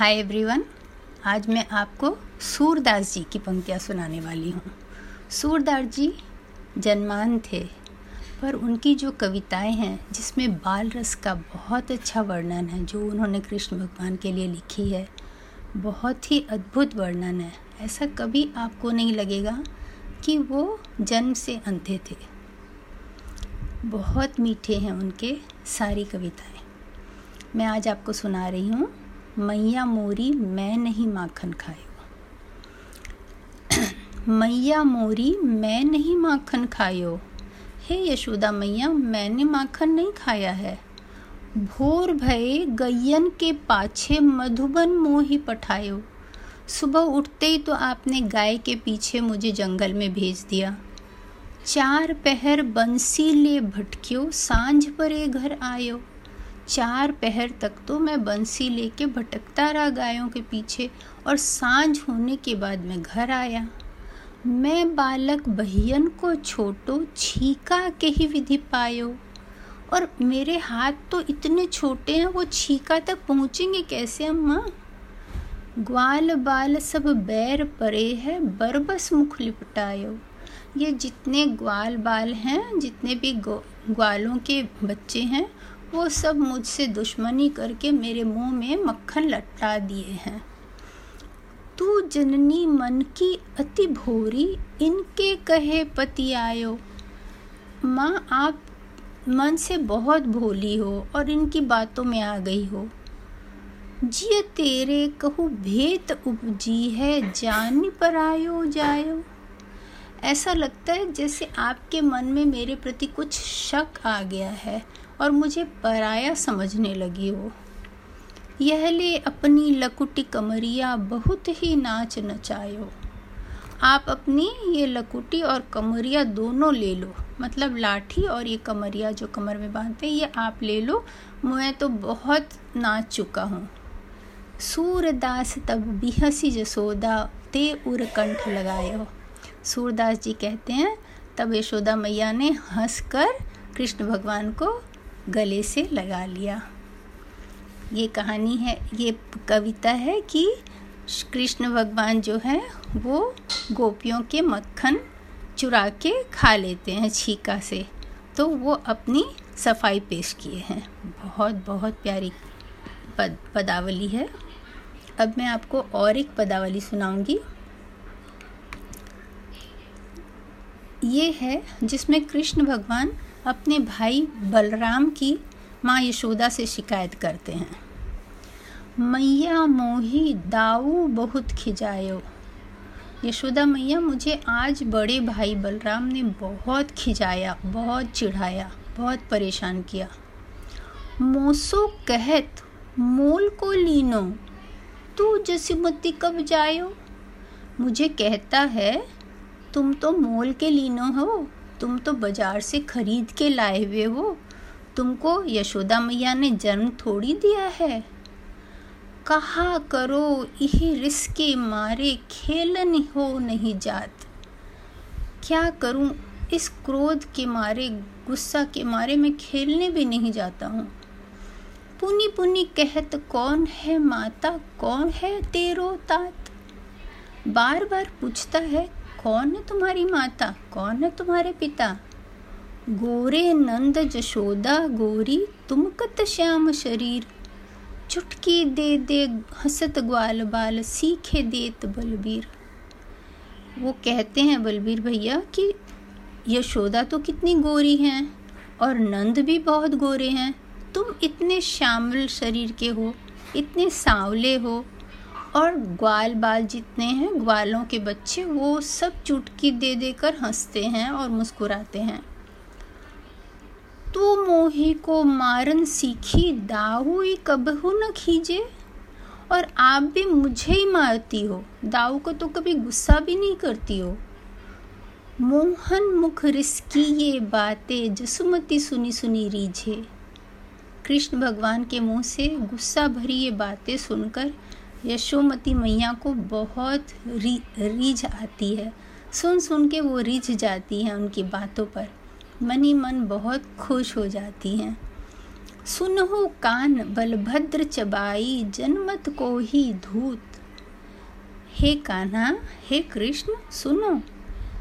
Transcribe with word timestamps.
Hi 0.00 0.14
everyone 0.14 0.64
आज 1.24 1.48
मैं 1.48 1.68
आपको 1.68 2.18
सूरदास 2.40 3.14
जी 3.14 3.26
की 3.32 3.38
पंक्तियाँ 3.38 3.78
सुनाने 3.78 4.20
वाली 4.20 4.50
हूँ। 4.50 4.62
सूरदास 5.30 5.84
जी 5.84 6.14
जन्मान 6.78 7.38
थे, 7.38 7.64
पर 8.42 8.54
उनकी 8.54 8.94
जो 8.94 9.10
कविताएँ 9.10 9.72
हैं, 9.72 10.06
जिसमें 10.12 10.54
बाल 10.54 10.90
रस 10.90 11.14
का 11.14 11.34
बहुत 11.34 11.90
अच्छा 11.90 12.22
वर्णन 12.22 12.66
है, 12.66 12.84
जो 12.84 13.10
उन्होंने 13.10 13.40
कृष्ण 13.40 13.78
भगवान 13.78 14.16
के 14.16 14.32
लिए 14.32 14.46
लिखी 14.46 14.88
है, 14.90 15.08
बहुत 15.76 16.30
ही 16.30 16.46
अद्भुत 16.50 16.96
वर्णन 16.96 17.40
है। 17.40 17.52
ऐसा 17.80 18.06
कभी 18.06 18.52
आपको 18.56 18.90
नहीं 18.90 19.12
लगेगा 19.12 19.64
कि 20.24 20.38
वो 20.38 20.80
जन्म 21.00 21.32
से 21.32 21.60
अंधे 21.66 22.00
थे। 22.10 22.16
बहुत 23.84 24.40
मीठे 24.40 24.76
हैं 24.76 24.92
उनके 24.92 25.38
सारी 25.66 26.04
कविताएँ। 26.04 26.60
मैं 27.56 27.66
आज 27.66 27.88
आपको 27.88 28.12
सुना 28.12 28.48
रही 28.48 28.68
हूँ 28.68 28.99
मैया 29.38 29.84
मोरी 29.84 30.32
मैं 30.32 30.76
नहीं 30.76 31.06
माखन 31.06 31.52
खायो 31.52 31.90
मैया 34.28 34.84
मोरी 34.84 35.36
मैं 35.42 35.84
नहीं 35.84 36.16
माखन 36.16 36.66
खायो। 36.66 37.20
हे 37.82 38.12
यशोदा 38.12 38.52
मैया, 38.52 38.88
मैंने 38.88 39.44
माखन 39.44 39.90
नहीं 39.90 40.12
खाया 40.12 40.52
है। 40.52 40.80
भोर 41.56 42.12
भये 42.12 42.66
गैयन 42.66 43.28
के 43.28 43.52
पाछे 43.52 44.20
मधुबन 44.20 44.88
मोही 44.88 45.38
पठायो। 45.38 46.02
सुबह 46.68 47.00
उठते 47.00 47.46
ही 47.46 47.58
तो 47.58 47.72
आपने 47.72 48.20
गाय 48.20 48.58
के 48.58 48.74
पीछे 48.74 49.20
मुझे 49.20 49.52
जंगल 49.52 49.92
में 49.92 50.12
भेज 50.12 50.46
दिया। 50.50 50.76
चार 51.66 52.12
पहर 52.12 52.62
बंसी 52.62 53.32
ले 53.32 53.60
भटक्यो, 53.60 54.30
साँझ 54.30 54.86
पर 54.86 55.12
ये 55.12 55.28
घर 55.28 55.58
आयो। 55.62 56.00
चार 56.70 57.12
पहर 57.12 57.50
तक 57.60 57.72
तो 57.88 57.98
मैं 57.98 58.24
बंसी 58.24 58.68
लेके 58.68 59.06
भटकता 59.06 59.70
रहा 59.70 59.88
गायों 59.88 60.28
के 60.28 60.40
पीछे 60.40 60.90
और 61.26 61.36
साँझ 61.36 62.00
होने 62.08 62.36
के 62.36 62.54
बाद 62.54 62.78
मैं 62.78 63.02
घर 63.02 63.30
आया। 63.30 63.68
मैं 64.46 64.96
बालक 64.96 65.48
बहियन 65.48 66.08
को 66.08 66.34
छोटो, 66.34 67.06
छीका 67.16 67.88
के 67.88 68.06
ही 68.06 68.26
विधि 68.26 68.56
पायो। 68.56 69.16
और 69.92 70.12
मेरे 70.22 70.58
हाथ 70.58 70.92
तो 71.10 71.20
इतने 71.20 71.66
छोटे 71.66 72.16
हैं, 72.16 72.26
वो 72.26 72.44
छीका 72.44 72.98
तक 72.98 73.18
पहुँचेंगे 73.28 73.82
कैसे, 73.82 74.24
अम्मा? 74.24 74.66
ग्वाल 75.78 76.34
बाल 76.34 76.76
सब 76.76 77.02
बैर 77.02 77.64
परे 77.64 78.14
है, 78.14 78.40
बरबस 78.40 79.12
मुख 79.12 79.40
लिपटायो। 79.40 80.18
ये 80.76 80.92
जितने 80.92 81.46
ग्वाल 81.46 81.96
बाल 81.96 82.34
हैं, 82.34 82.78
जितने 82.78 83.14
भी 83.14 83.32
ग्वालों 83.32 84.36
के 84.36 84.62
बच्चे 84.62 85.22
हैं 85.22 85.50
वो 85.94 86.08
सब 86.08 86.36
मुझसे 86.36 86.86
दुश्मनी 86.86 87.48
करके 87.48 87.92
मेरे 87.92 88.24
मुँह 88.24 88.52
में 88.52 88.84
मक्खन 88.84 89.28
लटका 89.28 89.78
दिए 89.78 90.04
हैं। 90.04 90.44
तू 91.78 92.00
जननी 92.00 92.66
मन 92.66 93.00
की 93.00 93.40
अति 93.58 93.86
भोरी, 93.86 94.56
इनके 94.82 95.36
कहे 95.36 95.84
पति 95.84 96.32
आयो। 96.32 96.78
माँ, 97.84 98.26
आप 98.32 98.62
मन 99.28 99.56
से 99.56 99.78
बहुत 99.78 100.22
भोली 100.22 100.76
हो 100.76 101.06
और 101.16 101.30
इनकी 101.30 101.60
बातों 101.60 102.04
में 102.04 102.20
आ 102.20 102.38
गई 102.38 102.64
हो। 102.64 102.88
जिय 104.04 104.42
तेरे 104.42 105.08
कहू 105.08 105.48
भेत 105.48 106.22
उपजी 106.26 106.90
है, 106.90 107.32
जान 107.32 107.90
पर 108.00 108.16
आयो 108.16 108.64
जायो। 108.64 109.24
ऐसा 110.22 110.52
लगता 110.52 110.92
है 110.92 111.12
जैसे 111.12 111.48
आपके 111.58 112.00
मन 112.00 112.24
में 112.24 112.44
मेरे 112.44 112.74
प्रति 112.74 113.06
कुछ 113.06 113.32
शक 113.40 113.88
आ 114.06 114.22
गया 114.22 114.50
है। 114.50 115.00
और 115.20 115.30
मुझे 115.30 115.64
पराया 115.82 116.34
समझने 116.34 116.94
लगी 116.94 117.28
हो 117.28 117.50
यह 118.60 118.88
ले 118.90 119.16
अपनी 119.16 119.70
लकुटी 119.70 120.22
कमरिया 120.22 120.94
बहुत 120.96 121.48
ही 121.62 121.74
नाच 121.76 122.18
नचायो 122.18 122.90
आप 123.82 124.06
अपनी 124.08 124.50
ये 124.74 124.86
लकुटी 124.86 125.40
और 125.42 125.62
कमरिया 125.72 126.22
दोनों 126.24 126.74
ले 126.74 126.94
लो। 126.94 127.14
मतलब 127.40 127.76
लाठी 127.76 128.22
और 128.22 128.46
ये 128.46 128.56
कमरिया 128.56 129.10
जो 129.10 129.26
कमर 129.26 129.56
में 129.56 129.72
बांधते 129.72 130.06
हैं, 130.06 130.14
ये 130.14 130.30
आप 130.36 130.62
ले 130.62 130.80
लो। 130.80 131.04
मैं 131.44 131.72
तो 131.74 131.88
बहुत 131.88 132.48
नाच 132.76 133.06
चुका 133.06 133.42
हूँ। 133.42 133.68
सूरदास 134.60 135.54
तब 135.68 135.86
बिहसी 136.00 136.50
जसोदा 136.50 137.18
ते 137.52 137.72
उर 137.86 138.04
कंठ 138.16 138.48
लगायो 138.48 139.06
सूरदास 139.64 140.20
जी 140.20 140.32
कहते 140.32 140.72
हैं, 140.72 140.96
तब 141.38 141.54
यशोदा 141.54 141.96
मैया 141.96 142.32
ने 142.32 142.50
हंसकर 142.70 143.32
कृष्ण 143.76 144.08
भगवान 144.08 144.52
को 144.52 144.72
गले 145.28 145.62
से 145.62 145.88
लगा 145.92 146.24
लिया। 146.24 146.62
ये 147.92 148.06
कहानी 148.06 148.56
है, 148.56 148.78
ये 148.94 149.16
कविता 149.48 149.90
है 149.90 150.20
कि 150.20 150.56
कृष्ण 151.32 151.74
भगवान 151.74 152.20
जो 152.20 152.38
है, 152.38 152.62
वो 152.96 153.34
गोपियों 153.72 154.22
के 154.22 154.40
मक्खन 154.40 155.00
चुरा 155.58 155.88
के 155.88 156.22
खा 156.24 156.56
लेते 156.56 156.92
हैं 156.92 157.10
छीका 157.10 157.58
से। 157.58 157.86
तो 158.36 158.46
वो 158.46 158.72
अपनी 158.72 159.24
सफ़ाई 159.56 160.00
पेश 160.00 160.32
किए 160.32 160.58
हैं। 160.58 160.88
बहुत 161.24 161.54
बहुत 161.54 161.94
प्यारी 161.94 162.32
पद, 163.18 163.36
पदावली 163.54 164.08
है। 164.08 164.28
अब 165.20 165.34
मैं 165.38 165.46
आपको 165.46 165.80
और 165.80 166.16
एक 166.16 166.30
पदावली 166.34 166.80
सुनाऊँगी। 166.80 167.40
ये 171.04 171.30
है 171.30 171.62
जिसमें 171.84 172.24
कृष्ण 172.24 172.64
भगवान 172.64 173.12
अपने 173.46 173.78
भाई 173.78 174.28
बलराम 174.42 175.10
की 175.10 175.38
माँ 175.84 176.02
यशोदा 176.02 176.48
से 176.48 176.66
शिकायत 176.66 177.14
करते 177.14 177.52
हैं। 177.52 177.76
मैया 178.98 179.66
मोही 179.66 180.34
दाऊ 180.34 181.06
बहुत 181.06 181.48
खिजायो। 181.52 182.22
यशोदा 183.24 183.64
मैया, 183.64 184.00
मुझे 184.00 184.40
आज 184.48 184.82
बड़े 184.82 185.20
भाई 185.20 185.54
बलराम 185.54 186.02
ने 186.02 186.22
बहुत 186.22 186.90
खिजाया, 186.90 187.58
बहुत 187.64 188.06
चिढ़ाया, 188.06 188.70
बहुत 188.98 189.18
परेशान 189.30 189.82
किया। 189.82 190.08
मोसो 191.20 191.86
कहत, 192.08 192.50
मोल 192.98 193.48
को 193.48 193.72
लीनो, 193.72 194.22
तू 195.18 195.38
जसीमती 195.38 196.12
कब 196.12 196.40
जायो? 196.40 196.96
मुझे 197.80 198.08
कहता 198.08 198.60
है, 198.60 199.06
तुम 199.74 199.92
तो 199.92 200.12
मोल 200.12 200.52
के 200.52 200.70
लीनो 200.70 201.12
हो। 201.12 201.48
तुम 201.80 201.98
तो 201.98 202.12
बाज़ार 202.12 202.60
से 202.60 202.78
खरीद 202.80 203.30
के 203.30 203.48
लाए 203.48 203.84
हुए 203.84 204.04
हो। 204.04 204.36
तुमको 204.96 205.42
यशोदा 205.46 206.00
मैया 206.00 206.34
ने 206.34 206.50
जन्म 206.50 206.90
थोड़ी 207.00 207.34
दिया 207.34 207.66
है। 207.66 208.04
कहा 209.26 209.78
करो 209.90 210.46
यही 210.62 210.94
रिस्के 210.94 211.54
मारे 211.56 212.18
खेलन 212.30 212.94
हो 213.16 213.38
नहीं 213.38 213.78
जात। 213.78 214.26
क्या 215.44 215.68
करूँ, 215.70 216.10
इस 216.52 216.68
क्रोध 216.68 217.24
के 217.24 217.46
मारे, 217.46 217.88
गुस्सा 218.26 218.64
के 218.64 218.84
मारे 218.84 219.16
मैं 219.16 219.36
खेलने 219.36 219.90
भी 219.90 220.04
नहीं 220.04 220.32
जाता 220.32 220.66
हूँ। 220.66 220.86
पुनी 222.00 222.28
पुनी 222.28 222.64
कहत, 222.76 223.14
कौन 223.30 223.66
है 223.66 223.98
माता? 223.98 224.50
कौन 224.78 225.08
है 225.08 225.40
तेरो 225.42 225.90
तात? 226.08 226.50
बार 227.48 227.84
बार 227.84 228.10
पूछता 228.20 228.58
है 228.58 228.88
कौन 229.22 229.56
है 229.56 229.66
तुम्हारी 229.66 230.04
माता? 230.04 230.54
कौन 230.72 231.04
है 231.04 231.10
तुम्हारे 231.10 231.52
पिता? 231.52 231.96
गोरे 232.88 233.54
नंद 233.54 233.98
जशोदा, 233.98 234.88
गोरी 234.88 235.46
तुम 235.68 235.84
कत 235.84 236.24
श्याम 236.24 236.72
शरीर। 236.72 237.26
चुटकी 238.10 238.64
दे 238.64 238.98
दे 238.98 239.40
हसत 239.64 239.98
ग्वाल 239.98 240.42
बाल, 240.42 240.82
सीखे 240.82 241.42
देत 241.42 241.86
बलबीर। 241.86 242.46
वो 243.78 243.92
कहते 243.92 244.40
हैं, 244.40 244.62
बलबीर 244.62 245.00
भैया, 245.00 245.42
कि 245.54 245.74
यशोदा 246.48 247.02
तो 247.02 247.18
कितनी 247.18 247.54
गोरी 247.54 247.96
हैं 247.96 248.38
और 248.80 248.98
नंद 248.98 249.38
भी 249.38 249.58
बहुत 249.58 249.94
गोरे 249.94 250.28
हैं। 250.28 250.54
तुम 250.94 251.04
इतने 251.22 251.60
श्यामल 251.60 252.26
शरीर 252.26 252.72
के 252.72 252.88
हो, 252.88 253.14
इतने 253.56 253.90
सांवले 253.90 254.54
हो 254.56 254.84
और 255.56 255.74
ग्वाल 255.74 256.34
बाल 256.34 256.66
जितने 256.66 257.04
हैं, 257.04 257.40
ग्वालों 257.40 257.84
के 257.84 257.98
बच्चे, 257.98 258.44
वो 258.44 258.80
सब 258.80 259.22
चुटकी 259.22 259.70
दे 259.70 259.94
देकर 259.94 260.36
हँसते 260.40 260.84
हैं 260.84 261.10
और 261.10 261.28
मुस्कुराते 261.28 261.98
हैं। 261.98 262.22
तू 264.14 264.46
मोही 264.46 264.94
को 264.94 265.24
मारन 265.24 265.84
सीखी 265.84 266.52
दाऊ 266.52 267.20
ही 267.20 267.36
कबहू 267.46 267.90
न 267.92 268.12
खींचे 268.16 268.64
और 269.52 269.66
आप 269.78 270.02
भी 270.02 270.24
मुझे 270.24 270.72
ही 270.72 270.86
मारती 270.86 271.44
हो। 271.44 271.64
दाऊ 271.84 272.18
को 272.18 272.32
तो 272.32 272.48
कभी 272.48 272.74
गुस्सा 272.74 273.20
भी 273.20 273.36
नहीं 273.36 273.56
करती 273.56 273.98
हो। 273.98 274.16
मोहन 275.40 276.14
मुख 276.14 276.44
रिस्की 276.44 277.00
ये 277.00 277.40
बातें, 277.40 278.14
जसुमती 278.14 278.80
सुनी 278.80 279.12
सुनी 279.12 279.48
रीझे। 279.48 280.08
कृष्ण 281.06 281.40
भगवान 281.40 281.84
के 281.84 282.00
मुँह 282.00 282.22
से 282.22 282.48
गुस्सा 282.48 283.08
भरी 283.08 283.34
ये 283.34 283.50
बातें 283.50 283.96
सुनकर 283.96 284.52
यशोमती 285.06 285.74
मैया 285.74 286.12
को 286.12 286.32
बहुत 286.32 287.06
री, 287.26 287.62
रीझ 287.78 288.24
आती 288.24 288.76
है। 288.76 288.92
सुन 289.32 289.58
सुन 289.58 289.88
के 289.88 290.00
वो 290.00 290.18
रिझ 290.18 290.50
जाती 290.50 291.02
हैं 291.02 291.14
उनकी 291.14 291.42
बातों 291.42 291.86
पर। 291.86 292.08
मनी 292.62 292.94
मन 292.94 293.26
बहुत 293.26 293.62
खुश 293.78 294.16
हो 294.16 294.26
जाती 294.26 294.76
हैं। 294.76 294.98
सुनहो 295.86 296.46
कान 296.46 297.14
बलभद्र 297.14 297.84
चबाई, 297.84 298.66
जनमत 298.68 299.28
को 299.28 299.58
ही 299.58 299.94
धूत। 299.94 300.42
हे 301.72 301.94
कान्हा, 301.94 302.56
हे 302.86 303.00
कृष्ण, 303.00 303.52
सुनो। 303.70 304.20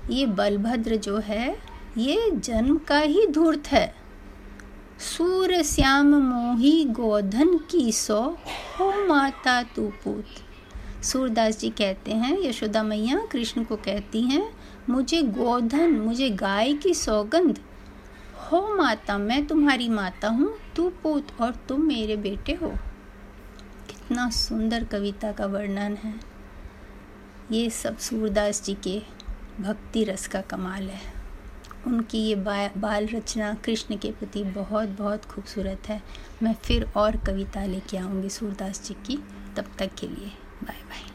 ये 0.10 0.26
बलभद्र 0.26 0.96
जो 0.96 1.18
है, 1.18 1.60
ये 1.98 2.32
जन्म 2.32 2.78
का 2.78 3.00
ही 3.00 3.28
धूर्त 3.28 3.68
है। 3.68 3.96
सूर 5.00 5.64
श्याम 5.64 6.08
मोही 6.08 6.86
गोधन 6.86 7.58
की 7.58 7.92
सो, 7.92 8.38
हो 8.80 9.08
माता 9.08 9.64
तू 9.64 9.88
पूत। 9.88 10.26
सूरदास 11.04 11.60
जी 11.60 11.70
कहते 11.70 12.12
हैं, 12.12 12.40
यशोदा 12.40 12.84
मैया, 12.84 13.26
कृष्ण 13.32 13.64
को 13.64 13.76
कहती 13.76 14.22
हैं, 14.22 14.54
मुझे 14.90 15.22
गोधन, 15.22 15.92
मुझे 15.92 16.30
गाय 16.30 16.74
की 16.74 16.94
सौगंध। 16.94 17.60
हो 18.52 18.76
माता, 18.76 19.18
मैं 19.18 19.48
तुम्हारी 19.48 19.90
माता 19.90 20.28
हूँ, 20.28 20.58
तू 20.76 20.90
पूत 20.90 21.28
और 21.42 21.56
तुम 21.70 21.82
मेरे 21.82 22.16
बेटे 22.16 22.54
हो। 22.54 22.70
कितना 23.90 24.30
सुंदर 24.30 24.84
कविता 24.84 25.32
का 25.32 25.46
वर्णन 25.46 25.98
है। 26.04 26.20
ये 27.52 27.70
सब 27.70 27.98
सूरदास 27.98 28.64
जी 28.64 28.74
के 28.74 29.02
भक्ति 29.60 30.04
रस 30.04 30.28
का 30.28 30.42
कमाल 30.42 30.84
है। 30.84 31.19
उनकी 31.88 32.18
ये 32.20 32.36
बाल 32.78 33.08
रचना 33.08 33.54
कृष्ण 33.54 33.98
के 33.98 34.12
प्रति 34.12 34.44
बहुत 34.44 34.90
बहुत 34.90 35.26
खूबसूरत 35.26 35.90
है। 35.90 36.02
मैं 36.44 36.56
फिर 36.64 36.90
और 36.96 37.18
कविता 37.18 37.66
लेके 37.66 37.98
आऊँगी 37.98 38.30
सूरदास 38.30 38.88
जी 38.88 38.94
की। 39.06 39.18
तब 39.58 39.72
तक 39.80 39.96
के 40.00 40.08
लिए 40.08 40.32
बाय 40.64 40.84
बाय 40.84 41.09